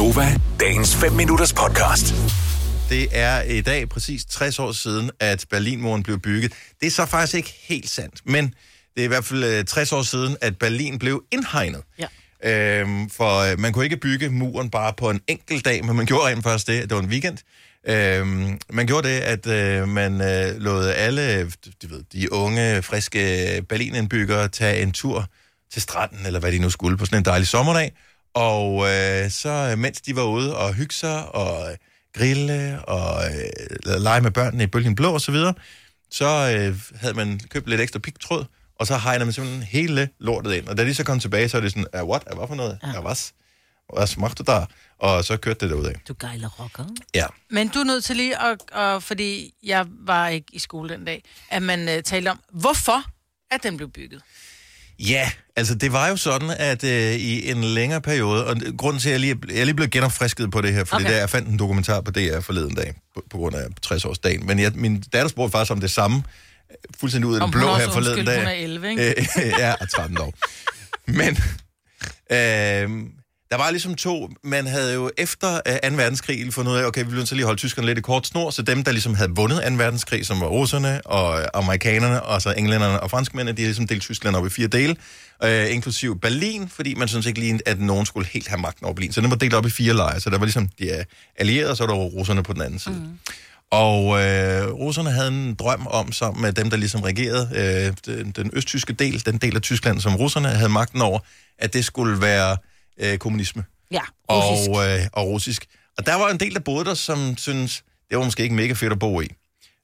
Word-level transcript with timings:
Gunova, 0.00 0.40
dagens 0.60 0.96
5 0.96 1.12
minutters 1.12 1.52
podcast. 1.52 2.14
Det 2.88 3.08
er 3.12 3.42
i 3.42 3.60
dag 3.60 3.88
præcis 3.88 4.24
60 4.24 4.58
år 4.58 4.72
siden, 4.72 5.10
at 5.20 5.44
Berlinmuren 5.50 6.02
blev 6.02 6.18
bygget. 6.18 6.52
Det 6.80 6.86
er 6.86 6.90
så 6.90 7.06
faktisk 7.06 7.34
ikke 7.34 7.54
helt 7.68 7.90
sandt, 7.90 8.14
men 8.24 8.54
det 8.94 9.00
er 9.00 9.04
i 9.04 9.06
hvert 9.06 9.24
fald 9.24 9.44
øh, 9.44 9.64
60 9.64 9.92
år 9.92 10.02
siden, 10.02 10.36
at 10.40 10.58
Berlin 10.58 10.98
blev 10.98 11.22
indhegnet. 11.32 11.82
Ja. 11.98 12.80
Øhm, 12.80 13.10
for 13.10 13.38
øh, 13.38 13.58
man 13.58 13.72
kunne 13.72 13.84
ikke 13.84 13.96
bygge 13.96 14.28
muren 14.28 14.70
bare 14.70 14.92
på 14.92 15.10
en 15.10 15.20
enkelt 15.28 15.64
dag, 15.64 15.84
men 15.84 15.96
man 15.96 16.06
gjorde 16.06 16.26
rent 16.26 16.42
faktisk 16.42 16.66
det. 16.66 16.82
Det 16.82 16.94
var 16.94 17.02
en 17.02 17.08
weekend. 17.08 17.38
Øhm, 17.88 18.58
man 18.72 18.86
gjorde 18.86 19.08
det, 19.08 19.20
at 19.20 19.46
øh, 19.46 19.88
man 19.88 20.20
øh, 20.20 20.56
lod 20.56 20.86
alle 20.86 21.44
de, 21.44 21.90
ved, 21.90 22.02
de 22.12 22.32
unge, 22.32 22.82
friske 22.82 23.62
Berlinindbyggere 23.68 24.48
tage 24.48 24.82
en 24.82 24.92
tur 24.92 25.26
til 25.72 25.82
stranden, 25.82 26.26
eller 26.26 26.40
hvad 26.40 26.52
de 26.52 26.58
nu 26.58 26.70
skulle, 26.70 26.96
på 26.96 27.04
sådan 27.04 27.18
en 27.18 27.24
dejlig 27.24 27.48
sommerdag. 27.48 27.92
Og 28.34 28.88
øh, 28.90 29.30
så 29.30 29.74
mens 29.78 30.00
de 30.00 30.16
var 30.16 30.22
ude 30.22 30.56
og 30.56 30.74
hygge 30.74 30.94
sig 30.94 31.34
og 31.34 31.70
øh, 31.70 31.76
grille 32.12 32.84
og 32.84 33.24
øh, 33.24 34.00
lege 34.00 34.20
med 34.20 34.30
børnene 34.30 34.64
i 34.64 34.66
bølgen 34.66 34.94
blå 34.94 35.12
og 35.12 35.20
så 35.20 35.32
videre, 35.32 35.54
så 36.10 36.26
øh, 36.26 36.80
havde 37.00 37.14
man 37.14 37.40
købt 37.48 37.68
lidt 37.68 37.80
ekstra 37.80 37.98
pigtråd, 37.98 38.44
og 38.78 38.86
så 38.86 38.98
hegnede 38.98 39.24
man 39.24 39.32
simpelthen 39.32 39.62
hele 39.62 40.08
lortet 40.18 40.54
ind. 40.54 40.68
Og 40.68 40.76
da 40.76 40.84
de 40.84 40.94
så 40.94 41.04
kom 41.04 41.20
tilbage, 41.20 41.48
så 41.48 41.56
er 41.56 41.60
det 41.60 41.70
sådan, 41.70 41.86
ah, 41.92 42.08
what? 42.08 42.22
Ah, 42.26 42.36
hvad 42.38 42.48
for 42.48 42.54
noget? 42.54 42.78
Ja. 42.82 42.96
Ah, 42.96 43.02
hvad? 43.02 43.32
Hvad 43.96 44.06
smagte 44.06 44.42
du 44.42 44.52
der? 44.52 44.66
Og 44.98 45.24
så 45.24 45.36
kørte 45.36 45.60
det 45.60 45.70
derudad. 45.70 45.94
Du 46.08 46.14
gejler 46.20 46.48
rocker. 46.48 46.84
Ja. 47.14 47.26
Men 47.50 47.68
du 47.68 47.78
er 47.78 47.84
nødt 47.84 48.04
til 48.04 48.16
lige 48.16 48.42
at, 48.42 48.58
at 48.72 49.02
fordi 49.02 49.54
jeg 49.62 49.86
var 49.88 50.28
ikke 50.28 50.46
i 50.52 50.58
skole 50.58 50.88
den 50.88 51.04
dag, 51.04 51.24
at 51.50 51.62
man 51.62 51.88
uh, 51.88 52.02
talte 52.04 52.28
om, 52.28 52.40
hvorfor 52.52 53.04
at 53.50 53.62
den 53.62 53.76
blev 53.76 53.90
bygget. 53.90 54.22
Ja, 55.08 55.30
altså 55.56 55.74
det 55.74 55.92
var 55.92 56.08
jo 56.08 56.16
sådan, 56.16 56.50
at 56.50 56.84
øh, 56.84 57.14
i 57.14 57.50
en 57.50 57.64
længere 57.64 58.00
periode, 58.00 58.46
og 58.46 58.56
grunden 58.78 59.00
til, 59.00 59.08
at 59.08 59.12
jeg 59.12 59.20
lige, 59.20 59.36
jeg 59.54 59.64
lige 59.64 59.74
blevet 59.74 59.90
genopfrisket 59.90 60.50
på 60.50 60.60
det 60.60 60.72
her, 60.72 60.84
fordi 60.84 61.02
Okay. 61.04 61.12
der, 61.12 61.18
jeg 61.18 61.30
fandt 61.30 61.48
en 61.48 61.58
dokumentar 61.58 62.00
på 62.00 62.10
DR 62.10 62.40
forleden 62.40 62.74
dag, 62.74 62.94
på, 63.14 63.22
på 63.30 63.36
grund 63.38 63.54
af 63.56 63.66
60-årsdagen, 63.86 64.46
men 64.46 64.58
jeg, 64.58 64.72
min 64.74 65.00
datter 65.12 65.28
spurgte 65.28 65.52
faktisk 65.52 65.72
om 65.72 65.80
det 65.80 65.90
samme, 65.90 66.16
øh, 66.70 66.76
fuldstændig 67.00 67.28
ud 67.28 67.34
af 67.34 67.38
det 67.38 67.42
Om 67.44 67.50
blå 67.50 67.74
her 67.74 67.88
forleden 67.90 68.26
dag. 68.26 68.38
hun 68.38 68.46
er 68.46 68.52
11, 68.52 68.90
ikke? 68.90 69.08
Øh, 69.10 69.26
ja, 69.60 69.74
og 69.80 69.90
13 69.90 70.18
år. 70.18 70.34
Men 71.06 71.38
øh, 72.32 73.06
der 73.50 73.56
var 73.56 73.70
ligesom 73.70 73.94
to, 73.94 74.30
man 74.44 74.66
havde 74.66 74.94
jo 74.94 75.10
efter 75.18 75.60
øh, 75.84 75.90
2. 75.90 75.96
verdenskrig 75.96 76.52
fundet 76.52 76.72
ud 76.72 76.76
af, 76.76 76.84
okay, 76.84 77.04
vi 77.04 77.10
ville 77.10 77.26
så 77.26 77.34
lige 77.34 77.44
holde 77.44 77.58
tyskerne 77.60 77.86
lidt 77.86 77.98
i 77.98 78.00
kort 78.00 78.26
snor, 78.26 78.50
så 78.50 78.62
dem, 78.62 78.84
der 78.84 78.92
ligesom 78.92 79.14
havde 79.14 79.30
vundet 79.30 79.62
2. 79.68 79.74
verdenskrig, 79.74 80.26
som 80.26 80.40
var 80.40 80.46
russerne 80.46 81.06
og 81.06 81.40
øh, 81.40 81.46
amerikanerne, 81.54 82.22
og 82.22 82.42
så 82.42 82.54
englænderne 82.56 83.00
og 83.00 83.10
franskmændene, 83.10 83.56
de 83.56 83.62
har 83.62 83.66
ligesom 83.66 83.86
delt 83.86 84.02
Tyskland 84.02 84.36
op 84.36 84.46
i 84.46 84.50
fire 84.50 84.66
dele, 84.66 84.96
øh, 85.44 85.74
inklusiv 85.74 86.20
Berlin, 86.20 86.68
fordi 86.68 86.94
man 86.94 87.08
synes 87.08 87.26
ikke 87.26 87.40
lige, 87.40 87.60
at 87.66 87.80
nogen 87.80 88.06
skulle 88.06 88.26
helt 88.26 88.48
have 88.48 88.60
magten 88.60 88.84
over 88.84 88.94
Berlin. 88.94 89.12
Så 89.12 89.20
den 89.20 89.30
var 89.30 89.36
delt 89.36 89.54
op 89.54 89.66
i 89.66 89.70
fire 89.70 89.94
lejre, 89.94 90.20
så 90.20 90.30
der 90.30 90.38
var 90.38 90.44
ligesom 90.44 90.68
de 90.78 90.84
øh, 90.84 91.04
allierede, 91.36 91.70
og 91.70 91.76
så 91.76 91.86
var 91.86 91.94
der 91.94 92.00
russerne 92.00 92.42
på 92.42 92.52
den 92.52 92.62
anden 92.62 92.78
side. 92.78 92.94
Mm. 92.94 93.18
Og 93.70 94.22
øh, 94.22 94.72
russerne 94.72 95.10
havde 95.10 95.28
en 95.28 95.54
drøm 95.54 95.86
om, 95.86 96.12
sammen 96.12 96.42
med 96.42 96.52
dem, 96.52 96.70
der 96.70 96.76
ligesom 96.76 97.00
regerede 97.00 97.50
øh, 97.54 98.14
den, 98.14 98.30
den 98.30 98.50
østtyske 98.52 98.92
del, 98.92 99.26
den 99.26 99.38
del 99.38 99.56
af 99.56 99.62
Tyskland, 99.62 100.00
som 100.00 100.16
russerne 100.16 100.48
havde 100.48 100.68
magten 100.68 101.02
over, 101.02 101.18
at 101.58 101.72
det 101.72 101.84
skulle 101.84 102.20
være 102.20 102.56
øh, 103.00 103.18
kommunisme 103.18 103.64
Ja, 103.90 104.00
russisk. 104.30 104.70
og, 104.70 104.90
øh, 104.90 105.00
og 105.12 105.26
russisk. 105.26 105.66
Og 105.98 106.06
der 106.06 106.14
var 106.14 106.28
en 106.28 106.40
del, 106.40 106.54
der 106.54 106.60
boede 106.60 106.84
der, 106.84 106.94
som 106.94 107.36
synes 107.36 107.82
det 108.10 108.18
var 108.18 108.24
måske 108.24 108.42
ikke 108.42 108.54
mega 108.54 108.72
fedt 108.72 108.92
at 108.92 108.98
bo 108.98 109.20
i. 109.20 109.28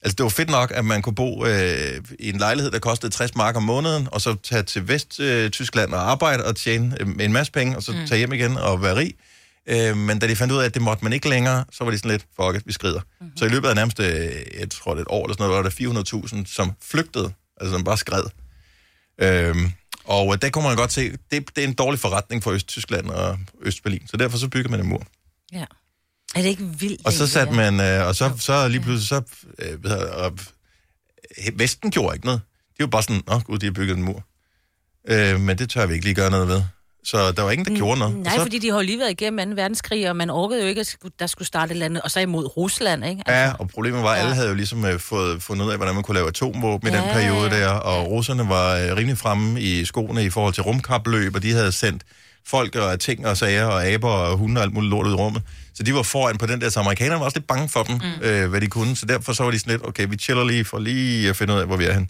Altså, 0.03 0.14
det 0.17 0.22
var 0.22 0.28
fedt 0.31 0.50
nok, 0.50 0.72
at 0.75 0.84
man 0.84 1.03
kunne 1.03 1.14
bo 1.14 1.47
øh, 1.47 2.00
i 2.19 2.28
en 2.28 2.39
lejlighed, 2.39 2.70
der 2.70 2.78
kostede 2.78 3.12
60 3.12 3.34
mark 3.34 3.56
om 3.56 3.62
måneden, 3.62 4.09
og 4.12 4.20
så 4.20 4.37
tage 4.42 4.62
til 4.62 4.89
Vest-Tyskland 4.89 5.92
og 5.94 6.11
arbejde 6.11 6.44
og 6.44 6.56
tjene 6.56 6.97
øh, 7.00 7.09
en 7.20 7.33
masse 7.33 7.53
penge, 7.53 7.77
og 7.77 7.83
så 7.83 7.92
mm. 7.92 8.06
tage 8.06 8.19
hjem 8.19 8.33
igen 8.33 8.56
og 8.56 8.83
være 8.83 8.97
rig. 8.97 9.14
Øh, 9.69 9.97
men 9.97 10.19
da 10.19 10.27
de 10.27 10.37
fandt 10.37 10.53
ud 10.53 10.59
af, 10.59 10.64
at 10.64 10.75
det 10.75 10.83
måtte 10.83 11.05
man 11.05 11.12
ikke 11.12 11.28
længere, 11.28 11.64
så 11.72 11.84
var 11.84 11.91
de 11.91 11.98
sådan 11.98 12.11
lidt, 12.11 12.27
fuck 12.41 12.56
it, 12.56 12.67
vi 12.67 12.72
skrider. 12.72 13.00
Mm-hmm. 13.00 13.37
Så 13.37 13.44
i 13.44 13.48
løbet 13.48 13.69
af 13.69 13.75
nærmest, 13.75 14.00
øh, 14.00 14.06
jeg 14.61 14.70
tror 14.70 14.94
det 14.94 15.00
et 15.00 15.06
år 15.11 15.25
eller 15.25 15.34
sådan 15.34 15.48
noget, 15.48 15.64
var 15.64 15.70
der 15.70 16.42
400.000, 16.44 16.55
som 16.55 16.72
flygtede, 16.83 17.32
altså 17.60 17.72
som 17.72 17.84
bare 17.84 17.97
skred. 17.97 18.25
Øhm, 19.21 19.72
og 20.06 20.33
øh, 20.33 20.39
der 20.43 20.50
kunne 20.50 20.65
man 20.65 20.77
godt 20.77 20.93
se, 20.93 21.11
det, 21.11 21.56
det 21.56 21.65
er 21.65 21.69
en 21.69 21.75
dårlig 21.75 22.00
forretning 22.00 22.43
for 22.43 22.50
Østtyskland 22.50 23.06
og 23.06 23.39
Østberlin, 23.62 24.06
så 24.06 24.17
derfor 24.17 24.39
så 24.39 24.49
bygger 24.49 24.71
man 24.71 24.81
en 24.81 24.87
mur. 24.87 25.06
Ja. 25.53 25.65
Er 26.34 26.43
det 26.43 26.49
ikke 26.49 26.65
vildt? 26.65 27.06
Og 27.06 27.12
så 27.12 27.27
satte 27.27 27.55
man, 27.55 27.81
øh, 27.81 28.06
og 28.06 28.17
så, 28.17 28.33
så 28.39 28.69
lige 28.69 28.81
pludselig, 28.81 29.09
så, 29.09 29.22
øh, 29.59 29.78
og, 30.12 30.39
øh, 31.47 31.59
Vesten 31.59 31.91
gjorde 31.91 32.17
ikke 32.17 32.27
noget. 32.27 32.41
De 32.78 32.83
var 32.83 32.87
bare 32.87 33.03
sådan, 33.03 33.22
åh 33.28 33.43
gud, 33.43 33.59
de 33.59 33.67
har 33.67 33.72
bygget 33.72 33.97
en 33.97 34.03
mur. 34.03 34.25
Øh, 35.09 35.41
men 35.41 35.59
det 35.59 35.71
tør 35.71 35.87
vi 35.87 35.94
ikke 35.94 36.05
lige 36.06 36.15
gøre 36.15 36.31
noget 36.31 36.49
ved. 36.49 36.62
Så 37.06 37.33
der 37.33 37.43
var 37.43 37.50
ingen, 37.50 37.65
der 37.67 37.77
gjorde 37.77 37.99
noget. 37.99 38.17
Nej, 38.17 38.34
så, 38.37 38.43
fordi 38.43 38.59
de 38.59 38.71
har 38.71 38.77
jo 38.77 38.83
lige 38.83 38.99
været 38.99 39.11
igennem 39.11 39.50
2. 39.50 39.55
verdenskrig, 39.62 40.11
og 40.11 40.17
man 40.17 40.31
orkede 40.31 40.62
jo 40.62 40.69
ikke, 40.69 40.81
at 40.81 40.97
der 41.19 41.27
skulle 41.27 41.49
starte 41.49 41.71
et 41.71 41.71
eller 41.71 41.87
andet, 41.87 42.03
og 42.03 42.11
så 42.11 42.21
imod 42.21 42.56
Rusland, 42.56 43.05
ikke? 43.05 43.22
Altså, 43.27 43.41
Ja, 43.43 43.53
og 43.59 43.69
problemet 43.69 44.03
var, 44.03 44.09
at 44.15 44.21
alle 44.21 44.34
havde 44.34 44.49
jo 44.49 44.55
ligesom 44.55 44.84
øh, 44.84 44.99
fået 45.00 45.43
fundet 45.43 45.65
ud 45.67 45.71
af, 45.71 45.77
hvordan 45.77 45.94
man 45.94 46.03
kunne 46.05 46.15
lave 46.15 46.28
atomvåben 46.28 46.89
i 46.89 46.91
den 46.91 47.05
Ja, 47.05 47.12
periode 47.12 47.50
ja, 47.50 47.61
der, 47.61 47.69
og 47.69 48.11
russerne 48.11 48.49
var 48.49 48.77
øh, 48.77 48.97
rimelig 48.97 49.19
fremme 49.19 49.61
i 49.61 49.84
skoene 49.84 50.25
i 50.25 50.31
forhold 50.31 50.55
til 50.55 50.62
rumkapløb, 50.62 51.34
og 51.34 51.43
de 51.43 51.53
havde 51.53 51.72
sendt 51.72 52.03
folk 52.47 52.75
og 52.77 53.00
ting 53.00 53.27
og 53.27 53.37
sager 53.37 53.67
og 53.67 53.87
aber 53.87 54.11
og 54.11 54.37
hunde 54.37 54.59
og 54.59 54.62
alt 54.65 54.75
muligt 54.75 54.91
lort 54.91 55.06
ud 55.06 55.12
i 55.12 55.15
rummet. 55.15 55.43
Så 55.75 55.83
de 55.83 55.94
var 55.94 56.03
foran 56.03 56.38
på 56.38 56.47
den 56.47 56.61
der, 56.61 56.69
så 56.69 56.81
amerikanerne 56.81 57.19
var 57.19 57.25
også 57.25 57.38
lidt 57.38 57.47
bange 57.47 57.69
for 57.69 57.83
dem, 57.83 57.94
mm. 57.94 58.23
øh, 58.28 58.50
hvad 58.50 58.61
de 58.61 58.67
kunne. 58.67 58.97
Så 58.97 59.06
derfor 59.06 59.33
så 59.33 59.43
var 59.44 59.50
de 59.50 59.59
sådan 59.59 59.71
lidt, 59.73 59.87
okay, 59.87 60.06
vi 60.11 60.17
chiller 60.17 60.44
lige 60.44 60.65
for 60.65 60.78
lige 60.78 61.28
at 61.28 61.37
finde 61.37 61.55
ud 61.55 61.59
af, 61.59 61.67
hvor 61.67 61.77
vi 61.77 61.84
er 61.84 61.93
hen. 61.93 62.09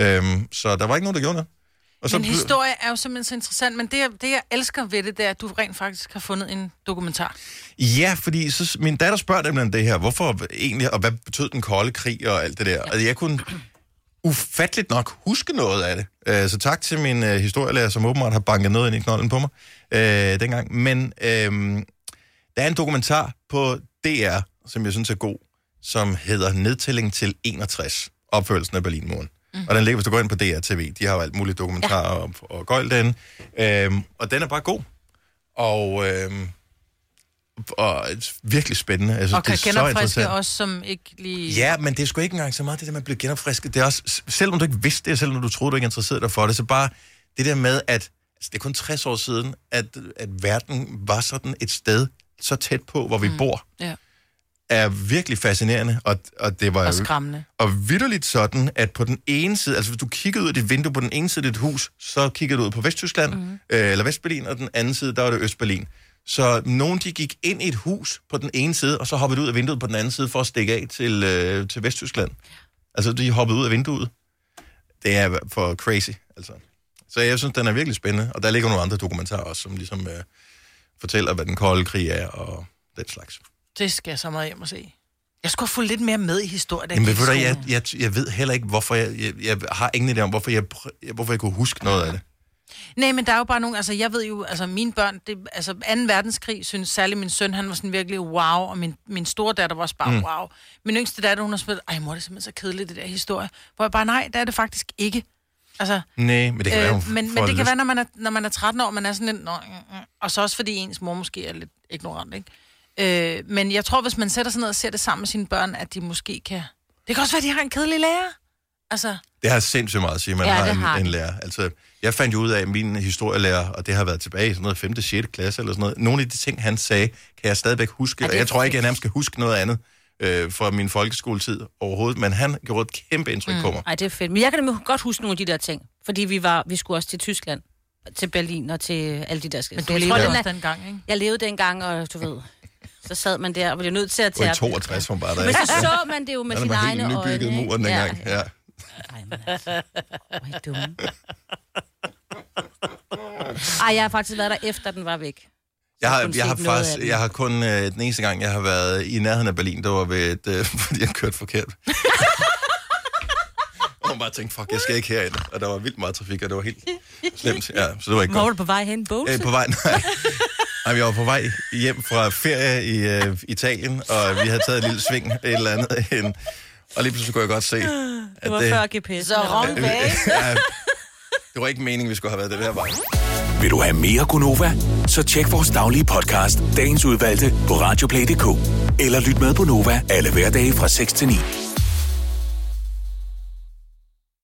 Øhm, 0.00 0.48
så 0.52 0.76
der 0.76 0.86
var 0.86 0.94
ikke 0.96 1.04
nogen, 1.04 1.14
der 1.14 1.20
gjorde 1.20 1.34
noget. 1.34 1.48
Og 2.02 2.10
så 2.10 2.18
Men 2.18 2.24
historie 2.24 2.72
er 2.80 2.88
jo 2.88 2.96
simpelthen 2.96 3.24
så 3.24 3.34
interessant, 3.34 3.76
men 3.76 3.86
det, 3.86 3.98
jeg- 3.98 4.10
det 4.20 4.30
jeg 4.30 4.42
elsker 4.50 4.84
ved 4.86 5.02
det, 5.02 5.16
det 5.16 5.26
er, 5.26 5.30
at 5.30 5.40
du 5.40 5.46
rent 5.46 5.76
faktisk 5.76 6.12
har 6.12 6.20
fundet 6.20 6.52
en 6.52 6.72
dokumentar. 6.86 7.36
Ja, 7.78 8.14
fordi 8.18 8.50
så, 8.50 8.76
min 8.80 8.96
datter 8.96 9.16
spørger 9.16 9.42
dem 9.42 9.70
det 9.70 9.82
her, 9.84 9.98
hvorfor 9.98 10.36
egentlig, 10.52 10.92
og 10.94 10.98
hvad 11.00 11.10
betød 11.24 11.48
den 11.48 11.60
kolde 11.60 11.92
krig 11.92 12.28
og 12.28 12.44
alt 12.44 12.58
det 12.58 12.66
der. 12.66 12.82
Og 12.82 13.04
jeg 13.04 13.16
kunne 13.16 13.38
ufatteligt 14.24 14.90
nok 14.90 15.16
huske 15.26 15.52
noget 15.52 15.82
af 15.82 15.96
det. 15.96 16.06
Øh, 16.26 16.48
så 16.50 16.58
tak 16.58 16.80
til 16.80 16.98
min 16.98 17.22
øh, 17.22 17.40
historielærer, 17.40 17.88
som 17.88 18.04
åbenbart 18.06 18.32
har 18.32 18.40
banket 18.40 18.72
noget 18.72 18.86
ind 18.86 18.96
i 18.96 19.00
knolden 19.00 19.28
på 19.28 19.38
mig 19.38 19.48
øh, 19.94 20.40
dengang. 20.40 20.74
Men 20.74 21.12
øh, 21.20 21.82
der 22.56 22.62
er 22.62 22.66
en 22.68 22.74
dokumentar 22.74 23.32
på 23.48 23.78
DR, 24.04 24.38
som 24.66 24.84
jeg 24.84 24.92
synes 24.92 25.10
er 25.10 25.14
god, 25.14 25.36
som 25.82 26.16
hedder 26.22 26.52
Nedtælling 26.52 27.12
til 27.12 27.34
61, 27.44 28.08
opførelsen 28.28 28.76
af 28.76 28.82
Berlinmuren. 28.82 29.28
Mm. 29.54 29.60
Og 29.68 29.74
den 29.74 29.84
ligger, 29.84 29.96
hvis 29.96 30.04
du 30.04 30.10
går 30.10 30.20
ind 30.20 30.28
på 30.28 30.34
DR 30.34 30.60
TV. 30.62 30.92
De 30.92 31.06
har 31.06 31.14
jo 31.14 31.20
alt 31.20 31.36
muligt 31.36 31.58
dokumentarer 31.58 32.14
ja. 32.14 32.22
og, 32.22 32.34
og 32.50 32.66
gøjl 32.66 32.90
derinde. 32.90 33.14
Øhm, 33.58 34.04
og 34.18 34.30
den 34.30 34.42
er 34.42 34.46
bare 34.46 34.60
god. 34.60 34.80
Og, 35.56 36.08
øhm, 36.08 36.48
og 37.78 38.06
virkelig 38.42 38.76
spændende. 38.76 39.14
Synes, 39.14 39.32
Og 39.32 39.44
kan 39.44 39.52
det 39.52 39.66
er 39.66 39.72
så 39.72 39.78
genopfriske 39.80 40.28
os, 40.28 40.46
som 40.46 40.82
ikke 40.84 41.14
lige... 41.18 41.52
Ja, 41.52 41.76
men 41.76 41.94
det 41.94 42.02
er 42.02 42.06
sgu 42.06 42.20
ikke 42.20 42.34
engang 42.34 42.54
så 42.54 42.62
meget 42.62 42.80
det 42.80 42.86
der 42.86 42.92
med 42.92 43.00
at 43.00 43.04
blive 43.04 43.16
genopfrisket. 43.16 43.74
Det 43.74 43.80
er 43.80 43.84
også, 43.84 44.22
selvom 44.28 44.58
du 44.58 44.64
ikke 44.64 44.82
vidste 44.82 45.04
det, 45.04 45.12
og 45.12 45.18
selvom 45.18 45.42
du 45.42 45.48
troede, 45.48 45.70
du 45.70 45.76
ikke 45.76 45.84
interesserede 45.84 46.20
dig 46.20 46.30
for 46.30 46.46
det, 46.46 46.56
så 46.56 46.64
bare 46.64 46.88
det 47.36 47.46
der 47.46 47.54
med, 47.54 47.80
at 47.88 48.10
altså, 48.36 48.50
det 48.52 48.54
er 48.54 48.58
kun 48.58 48.74
60 48.74 49.06
år 49.06 49.16
siden, 49.16 49.54
at, 49.70 49.86
at 50.16 50.28
verden 50.42 51.00
var 51.06 51.20
sådan 51.20 51.54
et 51.60 51.70
sted 51.70 52.06
så 52.40 52.56
tæt 52.56 52.80
på, 52.82 53.06
hvor 53.06 53.18
vi 53.18 53.28
mm. 53.28 53.36
bor, 53.36 53.66
Ja. 53.80 53.94
Er 54.72 54.88
virkelig 54.88 55.38
fascinerende. 55.38 56.00
Og, 56.04 56.18
og 56.40 56.60
det 56.60 56.74
var 56.74 56.86
Og 56.86 56.94
skræmmende. 56.94 57.44
og 57.58 57.88
vidderligt 57.88 58.24
sådan, 58.24 58.70
at 58.74 58.90
på 58.90 59.04
den 59.04 59.18
ene 59.26 59.56
side, 59.56 59.76
altså 59.76 59.90
hvis 59.90 59.98
du 59.98 60.06
kiggede 60.06 60.42
ud 60.44 60.48
af 60.48 60.54
dit 60.54 60.70
vindue 60.70 60.92
på 60.92 61.00
den 61.00 61.08
ene 61.12 61.28
side 61.28 61.46
af 61.46 61.52
dit 61.52 61.60
hus, 61.60 61.90
så 62.00 62.28
kiggede 62.28 62.60
du 62.60 62.64
ud 62.66 62.70
på 62.70 62.80
Vesttyskland, 62.80 63.34
mm. 63.34 63.52
øh, 63.70 63.90
eller 63.92 64.04
Vestberlin, 64.04 64.46
og 64.46 64.56
den 64.58 64.68
anden 64.74 64.94
side, 64.94 65.14
der 65.14 65.22
var 65.22 65.30
det 65.30 65.40
Østberlin. 65.40 65.86
Så 66.26 66.62
nogen, 66.66 66.98
de 66.98 67.12
gik 67.12 67.36
ind 67.42 67.62
i 67.62 67.68
et 67.68 67.74
hus 67.74 68.22
på 68.30 68.38
den 68.38 68.50
ene 68.54 68.74
side, 68.74 68.98
og 68.98 69.06
så 69.06 69.16
hoppede 69.16 69.40
ud 69.40 69.48
af 69.48 69.54
vinduet 69.54 69.80
på 69.80 69.86
den 69.86 69.94
anden 69.94 70.10
side 70.10 70.28
for 70.28 70.40
at 70.40 70.46
stikke 70.46 70.72
af 70.74 70.86
til, 70.90 71.22
øh, 71.24 71.68
til 71.68 71.82
Vesttyskland. 71.82 72.30
Altså, 72.94 73.12
de 73.12 73.30
hoppede 73.30 73.58
ud 73.58 73.64
af 73.64 73.70
vinduet. 73.70 74.08
Det 75.02 75.16
er 75.16 75.38
for 75.52 75.74
crazy, 75.74 76.10
altså. 76.36 76.52
Så 77.10 77.20
jeg 77.20 77.38
synes, 77.38 77.54
den 77.54 77.66
er 77.66 77.72
virkelig 77.72 77.94
spændende, 77.96 78.32
og 78.34 78.42
der 78.42 78.50
ligger 78.50 78.68
nogle 78.68 78.82
andre 78.82 78.96
dokumentarer 78.96 79.40
også, 79.40 79.62
som 79.62 79.76
ligesom 79.76 80.00
øh, 80.00 80.22
fortæller, 81.00 81.34
hvad 81.34 81.46
den 81.46 81.56
kolde 81.56 81.84
krig 81.84 82.08
er, 82.08 82.26
og 82.26 82.66
den 82.96 83.08
slags. 83.08 83.40
Det 83.78 83.92
skal 83.92 84.10
jeg 84.10 84.18
så 84.18 84.30
meget 84.30 84.46
hjem 84.48 84.60
og 84.60 84.68
se. 84.68 84.94
Jeg 85.42 85.50
skulle 85.50 85.68
have 85.68 85.72
fulgt 85.72 85.88
lidt 85.88 86.00
mere 86.00 86.18
med 86.18 86.40
i 86.40 86.46
historien. 86.46 86.90
Jamen, 86.90 87.06
ved 87.06 87.26
du, 87.26 87.32
jeg, 87.32 87.52
skole. 87.52 87.72
jeg, 87.72 87.82
jeg 88.02 88.14
ved 88.14 88.28
heller 88.28 88.54
ikke, 88.54 88.66
hvorfor 88.66 88.94
jeg, 88.94 89.18
jeg, 89.18 89.34
jeg 89.42 89.56
har 89.72 89.90
ingen 89.94 90.18
idé 90.18 90.20
om, 90.20 90.30
hvorfor 90.30 90.50
jeg, 90.50 90.62
hvorfor 91.14 91.32
jeg 91.32 91.40
kunne 91.40 91.52
huske 91.52 91.84
noget 91.84 92.02
af 92.06 92.12
det. 92.12 92.20
Nej, 92.96 93.12
men 93.12 93.26
der 93.26 93.32
er 93.32 93.38
jo 93.38 93.44
bare 93.44 93.60
nogle, 93.60 93.76
altså 93.76 93.92
jeg 93.92 94.12
ved 94.12 94.24
jo, 94.24 94.42
altså 94.42 94.66
mine 94.66 94.92
børn, 94.92 95.20
det, 95.26 95.38
altså 95.52 95.72
2. 95.72 95.78
verdenskrig, 96.06 96.66
synes 96.66 96.88
særlig 96.88 97.18
min 97.18 97.30
søn, 97.30 97.54
han 97.54 97.68
var 97.68 97.74
sådan 97.74 97.92
virkelig 97.92 98.20
wow, 98.20 98.58
og 98.58 98.78
min, 98.78 98.94
min 99.06 99.26
store 99.26 99.52
datter 99.52 99.76
var 99.76 99.82
også 99.82 99.96
bare 99.96 100.10
mm. 100.10 100.24
wow. 100.24 100.46
Min 100.84 100.96
yngste 100.96 101.22
datter, 101.22 101.42
hun 101.42 101.52
har 101.52 101.56
spillet, 101.56 101.80
ej 101.88 101.98
mor, 101.98 102.12
det 102.12 102.20
er 102.20 102.22
simpelthen 102.22 102.52
så 102.52 102.60
kedeligt, 102.60 102.88
det 102.88 102.96
der 102.96 103.06
historie. 103.06 103.48
Hvor 103.76 103.84
jeg 103.84 103.90
bare, 103.90 104.04
nej, 104.04 104.28
det 104.32 104.40
er 104.40 104.44
det 104.44 104.54
faktisk 104.54 104.92
ikke. 104.98 105.24
Altså, 105.80 106.00
Nej, 106.16 106.50
men 106.50 106.58
det 106.58 106.66
kan 106.72 106.82
øh, 106.82 106.84
være, 106.84 107.02
men, 107.08 107.14
men 107.14 107.26
det 107.28 107.34
kan 107.36 107.48
lyst. 107.56 107.66
være, 107.66 107.76
når 107.76 107.84
man, 107.84 107.98
er, 107.98 108.04
når 108.14 108.30
man 108.30 108.44
er 108.44 108.48
13 108.48 108.80
år, 108.80 108.90
man 108.90 109.06
er 109.06 109.12
sådan 109.12 109.26
lidt, 109.26 109.44
Nå, 109.44 109.52
og 110.20 110.30
så 110.30 110.42
også 110.42 110.56
fordi 110.56 110.74
ens 110.76 111.00
mor 111.00 111.14
måske 111.14 111.46
er 111.46 111.52
lidt 111.52 111.70
ignorant, 111.90 112.34
ikke? 112.34 112.46
Øh, 113.00 113.38
men 113.46 113.72
jeg 113.72 113.84
tror, 113.84 114.02
hvis 114.02 114.16
man 114.18 114.30
sætter 114.30 114.52
sig 114.52 114.60
ned 114.60 114.68
og 114.68 114.74
ser 114.74 114.90
det 114.90 115.00
sammen 115.00 115.20
med 115.20 115.26
sine 115.28 115.46
børn, 115.46 115.74
at 115.74 115.94
de 115.94 116.00
måske 116.00 116.40
kan... 116.46 116.62
Det 117.06 117.14
kan 117.16 117.22
også 117.22 117.32
være, 117.34 117.38
at 117.38 117.44
de 117.44 117.50
har 117.50 117.60
en 117.60 117.70
kedelig 117.70 118.00
lærer. 118.00 118.28
Altså, 118.90 119.16
Det 119.42 119.50
har 119.50 119.60
sindssygt 119.60 120.00
meget 120.00 120.14
at 120.14 120.20
sige, 120.20 120.32
at 120.32 120.38
man 120.38 120.46
Ja, 120.46 120.52
har 120.54 120.72
har 120.72 120.94
en, 120.94 121.00
en 121.00 121.04
det. 121.04 121.12
lærer. 121.12 121.32
Altså, 121.42 121.70
jeg 122.02 122.14
fandt 122.14 122.34
jo 122.34 122.38
ud 122.40 122.50
af, 122.50 122.60
at 122.60 122.68
min 122.68 122.96
historielærer, 122.96 123.68
og 123.68 123.86
det 123.86 123.94
har 123.94 124.04
været 124.04 124.20
tilbage 124.20 124.46
i 124.50 124.50
sådan 124.50 124.62
noget 124.62 124.78
5. 124.78 125.00
6. 125.02 125.28
klasse 125.32 125.62
eller 125.62 125.72
sådan 125.72 125.80
noget, 125.80 125.98
nogle 125.98 126.22
af 126.22 126.28
de 126.30 126.36
ting, 126.36 126.62
han 126.62 126.76
sagde, 126.76 127.08
kan 127.08 127.48
jeg 127.48 127.56
stadigvæk 127.56 127.88
huske. 127.90 128.24
Og 128.24 128.36
jeg 128.36 128.48
tror 128.48 128.62
ikke, 128.64 128.74
jeg 128.76 128.82
nærmest 128.82 129.00
skal 129.00 129.10
huske 129.10 129.40
noget 129.40 129.56
andet 129.56 129.78
øh, 130.20 130.52
fra 130.52 130.70
min 130.70 130.88
folkeskoletid 130.88 131.60
overhovedet, 131.80 132.18
men 132.18 132.32
han 132.32 132.56
gjorde 132.66 132.82
et 132.82 133.08
kæmpe 133.10 133.32
indtryk 133.32 133.54
mm. 133.54 133.62
på 133.62 133.70
mig. 133.70 133.82
Ej, 133.86 133.94
det 133.94 134.04
er 134.04 134.08
fedt. 134.10 134.32
Men 134.32 134.42
jeg 134.42 134.52
kan 134.52 134.64
nemlig 134.64 134.84
godt 134.84 135.00
huske 135.00 135.22
nogle 135.22 135.32
af 135.32 135.36
de 135.36 135.44
der 135.44 135.56
ting. 135.56 135.82
Fordi 136.04 136.24
vi, 136.24 136.42
var, 136.42 136.62
vi 136.66 136.76
skulle 136.76 136.98
også 136.98 137.08
til 137.08 137.18
Tyskland, 137.18 137.60
til 138.16 138.26
Berlin 138.30 138.70
og 138.70 138.80
til 138.80 139.24
alle 139.28 139.40
de 139.42 139.48
der... 139.48 139.68
men 139.74 139.84
du 139.84 139.92
jeg 139.92 140.00
levede 140.00 140.26
også 140.26 140.42
den 140.42 140.54
dengang, 140.54 140.86
ikke? 140.86 140.98
Jeg 141.08 141.16
levede 141.16 141.38
dengang, 141.38 141.84
og 141.84 142.12
du 142.12 142.18
ved... 142.18 142.40
Så 143.06 143.14
sad 143.14 143.38
man 143.38 143.52
der, 143.52 143.70
og 143.72 143.78
var 143.78 143.90
nødt 143.90 144.10
til 144.10 144.22
at 144.22 144.38
Og 144.38 144.44
i 144.44 144.46
tage... 144.46 144.54
62 144.54 145.08
var 145.08 145.16
bare 145.16 145.34
der, 145.36 145.44
Men 145.44 145.54
så 145.54 145.72
så 145.80 145.98
man 146.06 146.26
det 146.26 146.34
jo 146.34 146.42
med 146.42 146.56
sine 146.56 146.68
var 146.68 146.76
egne 146.76 147.02
helt 147.06 147.16
øjne. 147.16 147.30
nybygget 147.32 147.50
ikke? 147.52 147.64
muren 147.64 147.84
dengang. 147.84 148.18
Ja. 148.26 148.36
Ja. 148.38 148.42
Ej, 149.10 149.20
men 149.30 149.38
altså, 149.46 149.82
hvor 150.28 150.38
er 150.54 150.58
dumme. 150.58 150.96
Ej, 153.82 153.94
jeg 153.94 154.02
har 154.04 154.08
faktisk 154.08 154.38
været 154.38 154.50
der 154.50 154.56
efter, 154.68 154.90
den 154.90 155.04
var 155.04 155.16
væk. 155.16 155.46
Jeg 156.02 156.10
har, 156.10 156.30
jeg 156.34 156.46
har 156.46 156.56
faktisk, 156.64 156.98
den. 156.98 157.06
jeg 157.08 157.18
har 157.18 157.28
kun, 157.28 157.62
øh, 157.62 157.92
den 157.92 158.00
eneste 158.00 158.22
gang, 158.22 158.42
jeg 158.42 158.50
har 158.52 158.60
været 158.60 159.06
i 159.06 159.18
nærheden 159.18 159.48
af 159.48 159.56
Berlin, 159.56 159.82
det 159.82 159.90
var 159.90 160.04
ved 160.04 160.32
et, 160.32 160.46
øh, 160.58 160.64
fordi 160.86 161.00
jeg 161.00 161.08
kørte 161.08 161.36
forkert. 161.36 161.64
og 164.02 164.08
man 164.08 164.18
bare 164.18 164.30
tænkte, 164.30 164.54
fuck, 164.54 164.72
jeg 164.72 164.80
skal 164.80 164.96
ikke 164.96 165.08
herind. 165.08 165.34
Og 165.52 165.60
der 165.60 165.66
var 165.66 165.78
vildt 165.78 165.98
meget 165.98 166.14
trafik, 166.14 166.42
og 166.42 166.48
det 166.48 166.56
var 166.56 166.62
helt 166.62 166.84
slemt. 167.36 167.70
Ja, 167.70 167.86
så 168.00 168.10
det 168.10 168.16
var 168.16 168.22
ikke 168.22 168.32
Hvor 168.32 168.40
var 168.40 168.48
godt. 168.48 168.58
du 168.58 168.62
på 168.64 168.66
vej 168.66 168.84
hen? 168.84 169.06
Bose? 169.06 169.32
Øh, 169.32 169.40
på 169.40 169.50
vej, 169.50 169.66
nej. 169.84 170.02
nej. 170.86 170.96
jeg 170.96 171.04
var 171.04 171.12
på 171.12 171.24
vej 171.24 171.50
hjem 171.72 172.02
fra 172.02 172.28
ferie 172.28 172.84
i 172.84 172.98
øh, 172.98 173.36
Italien, 173.48 174.02
og 174.08 174.42
vi 174.42 174.48
havde 174.48 174.62
taget 174.66 174.78
et 174.78 174.84
lille 174.84 175.00
sving 175.00 175.32
et 175.32 175.38
eller 175.42 175.70
andet 175.70 176.06
hen. 176.10 176.34
Og 176.96 177.02
lige 177.02 177.12
pludselig 177.12 177.34
kunne 177.34 177.42
jeg 177.42 177.48
godt 177.48 177.64
se, 177.64 177.76
at 177.76 178.42
det 178.42 178.50
var 178.52 178.60
før 178.60 178.86
GPS. 178.98 179.26
Så 179.26 179.34
wrong 179.34 179.76
det 181.54 181.60
var 181.60 181.68
ikke 181.68 181.82
meningen, 181.82 182.10
vi 182.10 182.14
skulle 182.14 182.30
have 182.30 182.38
været 182.38 182.50
det 182.50 182.58
der 182.58 182.72
vej. 182.72 182.88
Vil 183.60 183.70
du 183.70 183.80
have 183.80 183.96
mere 183.96 184.24
Gunova? 184.24 184.72
Så 185.06 185.22
tjek 185.22 185.52
vores 185.52 185.70
daglige 185.70 186.04
podcast, 186.04 186.58
dagens 186.76 187.04
udvalgte, 187.04 187.52
på 187.68 187.74
radioplay.dk. 187.74 188.46
Eller 189.00 189.20
lyt 189.20 189.40
med 189.40 189.54
på 189.54 189.64
Nova 189.64 190.00
alle 190.10 190.32
hverdage 190.32 190.72
fra 190.72 190.88
6 190.88 191.12
til 191.12 191.28
9. 191.28 191.34